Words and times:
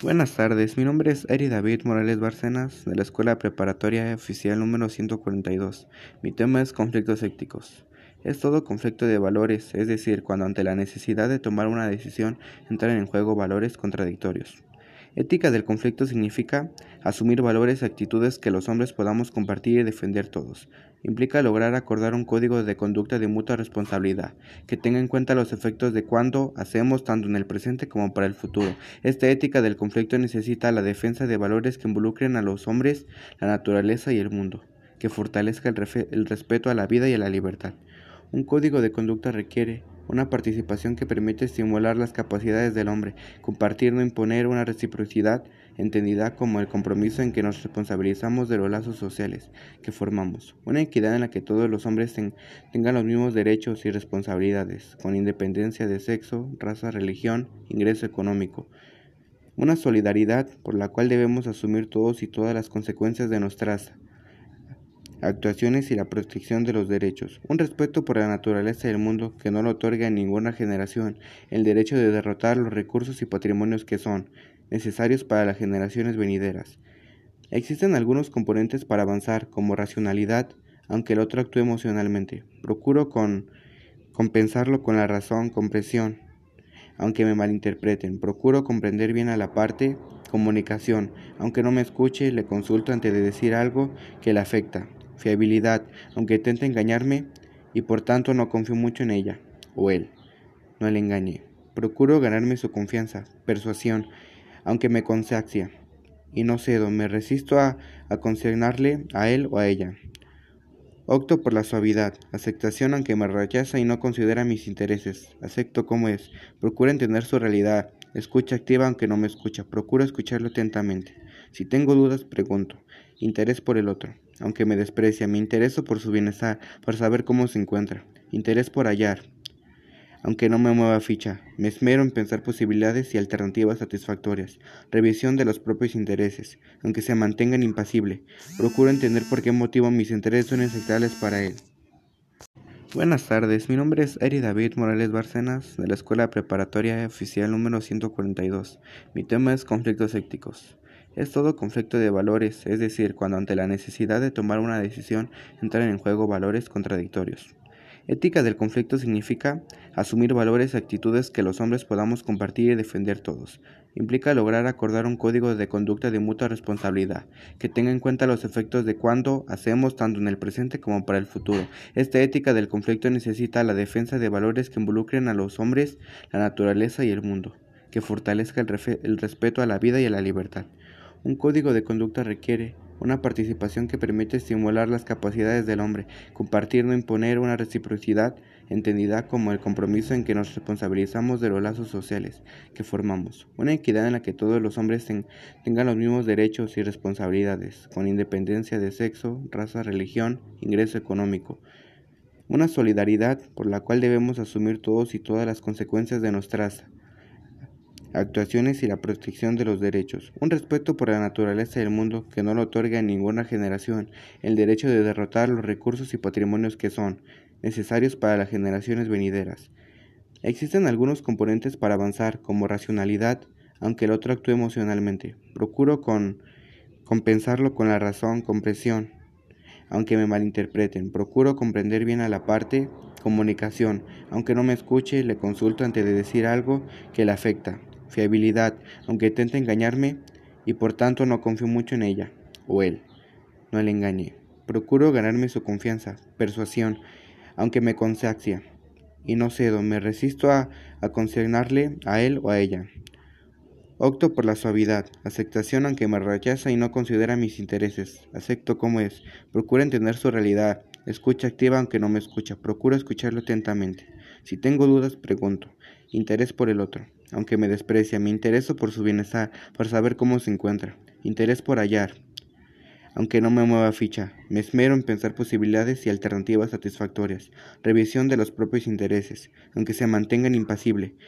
Buenas 0.00 0.32
tardes, 0.34 0.76
mi 0.76 0.84
nombre 0.84 1.12
es 1.12 1.26
Eri 1.28 1.48
David 1.48 1.82
Morales 1.84 2.18
Bárcenas 2.18 2.84
de 2.84 2.96
la 2.96 3.02
Escuela 3.02 3.38
Preparatoria 3.38 4.14
Oficial 4.14 4.58
número 4.58 4.88
142. 4.88 5.86
Mi 6.22 6.32
tema 6.32 6.60
es 6.60 6.72
conflictos 6.72 7.22
éticos. 7.22 7.84
Es 8.24 8.40
todo 8.40 8.64
conflicto 8.64 9.06
de 9.06 9.18
valores, 9.18 9.74
es 9.74 9.86
decir, 9.86 10.24
cuando 10.24 10.44
ante 10.44 10.64
la 10.64 10.74
necesidad 10.74 11.28
de 11.28 11.38
tomar 11.38 11.68
una 11.68 11.86
decisión 11.86 12.38
entran 12.68 12.96
en 12.96 13.06
juego 13.06 13.36
valores 13.36 13.76
contradictorios. 13.76 14.64
Ética 15.14 15.50
del 15.50 15.64
conflicto 15.64 16.06
significa 16.06 16.70
asumir 17.02 17.42
valores 17.42 17.82
y 17.82 17.84
actitudes 17.84 18.38
que 18.38 18.50
los 18.50 18.68
hombres 18.68 18.92
podamos 18.92 19.30
compartir 19.30 19.78
y 19.78 19.82
defender 19.84 20.26
todos. 20.26 20.68
Implica 21.04 21.42
lograr 21.42 21.74
acordar 21.74 22.14
un 22.14 22.24
código 22.24 22.62
de 22.62 22.76
conducta 22.76 23.18
de 23.18 23.26
mutua 23.26 23.56
responsabilidad, 23.56 24.34
que 24.66 24.76
tenga 24.76 25.00
en 25.00 25.08
cuenta 25.08 25.34
los 25.34 25.52
efectos 25.52 25.92
de 25.92 26.04
cuando 26.04 26.52
hacemos 26.56 27.02
tanto 27.02 27.28
en 27.28 27.34
el 27.34 27.44
presente 27.44 27.88
como 27.88 28.14
para 28.14 28.26
el 28.26 28.34
futuro. 28.34 28.76
Esta 29.02 29.28
ética 29.28 29.62
del 29.62 29.76
conflicto 29.76 30.16
necesita 30.18 30.70
la 30.70 30.82
defensa 30.82 31.26
de 31.26 31.36
valores 31.36 31.76
que 31.76 31.88
involucren 31.88 32.36
a 32.36 32.42
los 32.42 32.68
hombres, 32.68 33.06
la 33.40 33.48
naturaleza 33.48 34.12
y 34.12 34.18
el 34.18 34.30
mundo, 34.30 34.62
que 35.00 35.08
fortalezca 35.08 35.68
el, 35.68 36.06
el 36.12 36.26
respeto 36.26 36.70
a 36.70 36.74
la 36.74 36.86
vida 36.86 37.08
y 37.08 37.14
a 37.14 37.18
la 37.18 37.28
libertad. 37.28 37.74
Un 38.30 38.44
código 38.44 38.80
de 38.80 38.92
conducta 38.92 39.32
requiere 39.32 39.82
una 40.08 40.30
participación 40.30 40.96
que 40.96 41.06
permite 41.06 41.44
estimular 41.44 41.96
las 41.96 42.12
capacidades 42.12 42.74
del 42.74 42.88
hombre, 42.88 43.14
compartir, 43.40 43.92
no 43.92 44.02
imponer 44.02 44.46
una 44.46 44.64
reciprocidad 44.64 45.44
entendida 45.78 46.36
como 46.36 46.60
el 46.60 46.68
compromiso 46.68 47.22
en 47.22 47.32
que 47.32 47.42
nos 47.42 47.62
responsabilizamos 47.62 48.48
de 48.48 48.58
los 48.58 48.70
lazos 48.70 48.96
sociales 48.96 49.50
que 49.82 49.92
formamos, 49.92 50.54
una 50.64 50.80
equidad 50.80 51.14
en 51.14 51.22
la 51.22 51.30
que 51.30 51.40
todos 51.40 51.68
los 51.70 51.86
hombres 51.86 52.14
tengan 52.72 52.94
los 52.94 53.04
mismos 53.04 53.34
derechos 53.34 53.84
y 53.86 53.90
responsabilidades, 53.90 54.96
con 55.02 55.16
independencia 55.16 55.86
de 55.86 56.00
sexo, 56.00 56.50
raza, 56.58 56.90
religión, 56.90 57.48
ingreso 57.68 58.06
económico, 58.06 58.68
una 59.56 59.76
solidaridad 59.76 60.48
por 60.62 60.74
la 60.74 60.88
cual 60.88 61.08
debemos 61.08 61.46
asumir 61.46 61.88
todos 61.88 62.22
y 62.22 62.26
todas 62.26 62.54
las 62.54 62.68
consecuencias 62.68 63.30
de 63.30 63.40
nuestras 63.40 63.92
actuaciones 65.22 65.90
y 65.90 65.94
la 65.94 66.06
protección 66.06 66.64
de 66.64 66.72
los 66.72 66.88
derechos, 66.88 67.40
un 67.48 67.58
respeto 67.58 68.04
por 68.04 68.16
la 68.16 68.26
naturaleza 68.26 68.88
del 68.88 68.98
mundo 68.98 69.36
que 69.38 69.50
no 69.50 69.62
lo 69.62 69.70
otorga 69.70 70.08
a 70.08 70.10
ninguna 70.10 70.52
generación, 70.52 71.18
el 71.50 71.62
derecho 71.62 71.96
de 71.96 72.10
derrotar 72.10 72.56
los 72.56 72.72
recursos 72.72 73.22
y 73.22 73.26
patrimonios 73.26 73.84
que 73.84 73.98
son 73.98 74.28
necesarios 74.70 75.22
para 75.22 75.44
las 75.44 75.58
generaciones 75.58 76.16
venideras. 76.16 76.78
Existen 77.50 77.94
algunos 77.94 78.30
componentes 78.30 78.84
para 78.84 79.02
avanzar, 79.02 79.48
como 79.48 79.76
racionalidad, 79.76 80.48
aunque 80.88 81.12
el 81.12 81.20
otro 81.20 81.40
actúe 81.40 81.60
emocionalmente. 81.60 82.42
Procuro 82.60 83.08
con 83.08 83.50
compensarlo 84.12 84.82
con 84.82 84.96
la 84.96 85.06
razón, 85.06 85.50
compresión, 85.50 86.18
aunque 86.96 87.24
me 87.24 87.34
malinterpreten. 87.34 88.18
Procuro 88.18 88.64
comprender 88.64 89.12
bien 89.12 89.28
a 89.28 89.36
la 89.36 89.52
parte, 89.52 89.96
comunicación, 90.30 91.12
aunque 91.38 91.62
no 91.62 91.70
me 91.70 91.82
escuche, 91.82 92.32
le 92.32 92.44
consulto 92.44 92.92
antes 92.92 93.12
de 93.12 93.20
decir 93.20 93.54
algo 93.54 93.94
que 94.22 94.32
le 94.32 94.40
afecta 94.40 94.88
fiabilidad, 95.16 95.82
aunque 96.14 96.36
intente 96.36 96.66
engañarme 96.66 97.26
y 97.74 97.82
por 97.82 98.02
tanto 98.02 98.34
no 98.34 98.48
confío 98.48 98.74
mucho 98.74 99.02
en 99.02 99.10
ella 99.10 99.38
o 99.74 99.90
él. 99.90 100.10
No 100.80 100.90
le 100.90 100.98
engañé. 100.98 101.44
Procuro 101.74 102.20
ganarme 102.20 102.56
su 102.56 102.70
confianza, 102.70 103.24
persuasión, 103.46 104.06
aunque 104.64 104.88
me 104.88 105.04
consaxia, 105.04 105.70
y 106.32 106.44
no 106.44 106.58
cedo, 106.58 106.90
me 106.90 107.08
resisto 107.08 107.58
a, 107.58 107.78
a 108.08 108.18
consignarle 108.18 109.06
a 109.14 109.30
él 109.30 109.48
o 109.50 109.58
a 109.58 109.68
ella. 109.68 109.94
Opto 111.06 111.42
por 111.42 111.52
la 111.52 111.64
suavidad, 111.64 112.14
aceptación 112.30 112.94
aunque 112.94 113.16
me 113.16 113.26
rechaza 113.26 113.78
y 113.78 113.84
no 113.84 114.00
considera 114.00 114.44
mis 114.44 114.68
intereses. 114.68 115.36
Acepto 115.42 115.84
como 115.84 116.08
es, 116.08 116.30
procuro 116.60 116.90
entender 116.90 117.24
su 117.24 117.38
realidad, 117.38 117.90
escucha 118.14 118.56
activa 118.56 118.86
aunque 118.86 119.08
no 119.08 119.16
me 119.16 119.26
escucha, 119.26 119.64
procuro 119.64 120.04
escucharlo 120.04 120.48
atentamente. 120.48 121.14
Si 121.52 121.64
tengo 121.64 121.94
dudas, 121.94 122.24
pregunto. 122.24 122.76
Interés 123.18 123.60
por 123.60 123.78
el 123.78 123.88
otro 123.88 124.14
aunque 124.42 124.66
me 124.66 124.76
desprecia, 124.76 125.28
me 125.28 125.38
intereso 125.38 125.84
por 125.84 126.00
su 126.00 126.10
bienestar, 126.10 126.58
por 126.84 126.96
saber 126.96 127.24
cómo 127.24 127.46
se 127.46 127.60
encuentra, 127.60 128.04
interés 128.30 128.70
por 128.70 128.86
hallar, 128.86 129.22
aunque 130.24 130.48
no 130.48 130.58
me 130.58 130.72
mueva 130.72 131.00
ficha, 131.00 131.40
me 131.56 131.68
esmero 131.68 132.02
en 132.02 132.10
pensar 132.10 132.42
posibilidades 132.42 133.14
y 133.14 133.18
alternativas 133.18 133.78
satisfactorias, 133.78 134.58
revisión 134.90 135.36
de 135.36 135.44
los 135.44 135.58
propios 135.58 135.94
intereses, 135.94 136.58
aunque 136.82 137.02
se 137.02 137.14
mantengan 137.14 137.62
impasible, 137.62 138.24
procuro 138.58 138.90
entender 138.90 139.22
por 139.28 139.42
qué 139.42 139.52
motivo 139.52 139.90
mis 139.90 140.10
intereses 140.10 140.46
son 140.46 140.62
esenciales 140.62 141.14
para 141.14 141.42
él. 141.42 141.54
Buenas 142.94 143.26
tardes, 143.26 143.70
mi 143.70 143.76
nombre 143.76 144.02
es 144.02 144.18
Eri 144.20 144.40
David 144.40 144.74
Morales 144.76 145.10
Bárcenas 145.10 145.78
de 145.78 145.86
la 145.86 145.94
Escuela 145.94 146.28
Preparatoria 146.28 147.06
Oficial 147.06 147.50
número 147.50 147.80
142. 147.80 148.80
Mi 149.14 149.24
tema 149.24 149.54
es 149.54 149.64
conflictos 149.64 150.14
éticos. 150.14 150.76
Es 151.14 151.30
todo 151.30 151.56
conflicto 151.56 151.98
de 151.98 152.08
valores, 152.08 152.66
es 152.66 152.78
decir, 152.78 153.14
cuando 153.14 153.36
ante 153.36 153.54
la 153.54 153.66
necesidad 153.66 154.20
de 154.20 154.30
tomar 154.30 154.60
una 154.60 154.80
decisión 154.80 155.28
entran 155.60 155.90
en 155.90 155.98
juego 155.98 156.26
valores 156.26 156.70
contradictorios. 156.70 157.54
Ética 158.08 158.42
del 158.42 158.56
conflicto 158.56 158.98
significa 158.98 159.62
asumir 159.94 160.32
valores 160.34 160.72
y 160.72 160.76
actitudes 160.76 161.30
que 161.30 161.42
los 161.42 161.60
hombres 161.60 161.84
podamos 161.84 162.22
compartir 162.22 162.72
y 162.72 162.74
defender 162.74 163.20
todos. 163.20 163.60
Implica 163.94 164.32
lograr 164.32 164.66
acordar 164.66 165.04
un 165.04 165.18
código 165.18 165.54
de 165.54 165.68
conducta 165.68 166.10
de 166.10 166.18
mutua 166.18 166.48
responsabilidad, 166.48 167.26
que 167.58 167.68
tenga 167.68 167.90
en 167.90 168.00
cuenta 168.00 168.26
los 168.26 168.44
efectos 168.44 168.86
de 168.86 168.96
cuando 168.96 169.44
hacemos 169.48 169.96
tanto 169.96 170.18
en 170.18 170.28
el 170.28 170.38
presente 170.38 170.80
como 170.80 171.04
para 171.04 171.18
el 171.18 171.26
futuro. 171.26 171.68
Esta 171.94 172.20
ética 172.22 172.54
del 172.54 172.68
conflicto 172.68 173.10
necesita 173.10 173.62
la 173.64 173.74
defensa 173.74 174.18
de 174.18 174.30
valores 174.30 174.70
que 174.70 174.80
involucren 174.80 175.28
a 175.28 175.34
los 175.34 175.60
hombres, 175.60 175.98
la 176.32 176.38
naturaleza 176.38 177.04
y 177.04 177.10
el 177.10 177.20
mundo, 177.20 177.54
que 177.90 178.00
fortalezca 178.00 178.62
el, 178.62 178.98
el 179.02 179.18
respeto 179.18 179.60
a 179.60 179.66
la 179.66 179.78
vida 179.78 180.00
y 180.00 180.06
a 180.06 180.10
la 180.10 180.22
libertad. 180.22 180.64
Un 181.24 181.36
código 181.36 181.72
de 181.72 181.84
conducta 181.84 182.24
requiere 182.24 182.74
una 182.98 183.22
participación 183.22 183.86
que 183.86 183.96
permite 183.96 184.36
estimular 184.36 184.88
las 184.88 185.04
capacidades 185.04 185.66
del 185.66 185.78
hombre, 185.78 186.08
compartir, 186.32 186.84
no 186.84 186.94
imponer 186.94 187.38
una 187.38 187.56
reciprocidad 187.56 188.34
entendida 188.68 189.28
como 189.28 189.52
el 189.52 189.60
compromiso 189.60 190.14
en 190.14 190.24
que 190.24 190.34
nos 190.34 190.54
responsabilizamos 190.54 191.40
de 191.40 191.48
los 191.48 191.62
lazos 191.62 191.88
sociales 191.88 192.42
que 192.74 192.82
formamos, 192.82 193.46
una 193.56 193.72
equidad 193.72 194.06
en 194.06 194.14
la 194.14 194.22
que 194.22 194.32
todos 194.32 194.60
los 194.60 194.78
hombres 194.78 195.06
tengan 195.62 195.86
los 195.86 195.96
mismos 195.96 196.26
derechos 196.26 196.76
y 196.76 196.82
responsabilidades, 196.82 197.88
con 197.94 198.08
independencia 198.08 198.80
de 198.80 198.90
sexo, 198.90 199.46
raza, 199.52 199.84
religión, 199.84 200.40
ingreso 200.60 200.98
económico, 200.98 201.60
una 202.48 202.66
solidaridad 202.66 203.40
por 203.54 203.66
la 203.66 203.80
cual 203.80 204.00
debemos 204.00 204.40
asumir 204.40 204.82
todos 204.82 205.14
y 205.14 205.20
todas 205.20 205.46
las 205.46 205.60
consecuencias 205.60 206.20
de 206.20 206.32
nuestras 206.32 206.84
actuaciones 208.14 208.82
y 208.82 208.86
la 208.86 208.98
protección 208.98 209.56
de 209.56 209.64
los 209.64 209.80
derechos, 209.80 210.32
un 210.40 210.50
respeto 210.50 210.96
por 210.96 211.08
la 211.08 211.20
naturaleza 211.20 211.80
del 211.80 211.90
mundo 211.90 212.28
que 212.28 212.42
no 212.42 212.54
lo 212.54 212.62
otorga 212.62 212.98
a 212.98 213.02
ninguna 213.02 213.44
generación, 213.44 214.10
el 214.42 214.56
derecho 214.56 214.88
de 214.88 215.02
derrotar 215.02 215.48
los 215.48 215.64
recursos 215.64 216.12
y 216.14 216.18
patrimonios 216.18 216.76
que 216.76 216.90
son 216.90 217.22
necesarios 217.62 218.16
para 218.16 218.36
las 218.36 218.50
generaciones 218.50 219.08
venideras. 219.08 219.70
Existen 220.42 220.86
algunos 220.86 221.22
componentes 221.22 221.76
para 221.76 221.94
avanzar, 221.94 222.40
como 222.40 222.66
racionalidad, 222.66 223.42
aunque 223.80 224.06
el 224.06 224.10
otro 224.10 224.32
actúe 224.32 224.52
emocionalmente. 224.52 225.36
Procuro 225.54 226.00
con 226.00 226.42
compensarlo 227.04 227.74
con 227.74 227.88
la 227.88 227.98
razón, 227.98 228.42
compresión, 228.42 229.10
aunque 229.88 230.16
me 230.16 230.26
malinterpreten. 230.26 231.12
Procuro 231.12 231.54
comprender 231.54 232.04
bien 232.04 232.20
a 232.20 232.28
la 232.28 232.44
parte, 232.44 232.88
comunicación, 233.22 234.02
aunque 234.30 234.54
no 234.54 234.64
me 234.64 234.72
escuche, 234.72 235.22
le 235.22 235.36
consulto 235.36 235.84
antes 235.84 236.04
de 236.04 236.12
decir 236.12 236.46
algo 236.46 236.84
que 237.12 237.24
le 237.24 237.32
afecta 237.32 237.80
fiabilidad, 238.12 238.74
aunque 239.08 239.28
intente 239.28 239.58
engañarme 239.58 240.18
y 240.64 240.74
por 240.74 240.92
tanto 240.92 241.26
no 241.26 241.40
confío 241.40 241.66
mucho 241.66 241.94
en 241.94 242.02
ella 242.02 242.30
o 242.66 242.82
él. 242.82 243.02
No 243.72 243.82
le 243.82 243.90
engañé. 243.90 244.36
Procuro 244.66 245.10
ganarme 245.10 245.48
su 245.48 245.62
confianza, 245.64 246.16
persuasión, 246.36 246.98
aunque 247.56 247.80
me 247.80 247.96
consaxia, 247.96 248.62
y 249.24 249.36
no 249.36 249.50
cedo, 249.50 249.82
me 249.82 249.98
resisto 249.98 250.50
a, 250.50 250.68
a 251.00 251.08
consignarle 251.10 251.96
a 252.04 252.22
él 252.22 252.40
o 252.42 252.50
a 252.50 252.60
ella. 252.60 252.86
Opto 253.98 254.34
por 254.34 254.44
la 254.44 254.56
suavidad, 254.56 255.06
aceptación 255.24 255.86
aunque 255.86 256.08
me 256.08 256.18
rechaza 256.18 256.70
y 256.70 256.76
no 256.76 256.90
considera 256.90 257.36
mis 257.36 257.58
intereses. 257.58 258.28
Acepto 258.32 258.78
como 258.78 259.00
es, 259.00 259.22
procuro 259.52 259.82
entender 259.82 260.16
su 260.16 260.30
realidad, 260.30 260.82
escucha 261.06 261.48
activa 261.48 261.78
aunque 261.78 261.98
no 261.98 262.08
me 262.08 262.18
escucha, 262.18 262.56
procuro 262.56 262.96
escucharlo 262.96 263.40
atentamente. 263.40 264.06
Si 264.44 264.56
tengo 264.56 264.86
dudas, 264.86 265.16
pregunto. 265.16 265.68
Interés 266.10 266.52
por 266.52 266.68
el 266.68 266.80
otro 266.80 267.06
aunque 267.32 267.56
me 267.56 267.68
desprecia, 267.68 268.20
me 268.20 268.30
intereso 268.30 268.76
por 268.76 268.92
su 268.92 269.02
bienestar, 269.02 269.50
por 269.76 269.88
saber 269.88 270.16
cómo 270.16 270.38
se 270.38 270.52
encuentra, 270.52 270.96
interés 271.22 271.62
por 271.62 271.78
hallar, 271.78 272.14
aunque 273.14 273.40
no 273.40 273.50
me 273.50 273.64
mueva 273.64 273.92
ficha, 273.92 274.32
me 274.48 274.60
esmero 274.60 274.94
en 274.94 275.02
pensar 275.02 275.34
posibilidades 275.34 276.06
y 276.06 276.10
alternativas 276.10 276.70
satisfactorias, 276.70 277.50
revisión 277.82 278.28
de 278.28 278.36
los 278.36 278.50
propios 278.50 278.86
intereses, 278.86 279.50
aunque 279.74 279.92
se 279.92 280.06
mantengan 280.06 280.54
impasible, 280.54 281.14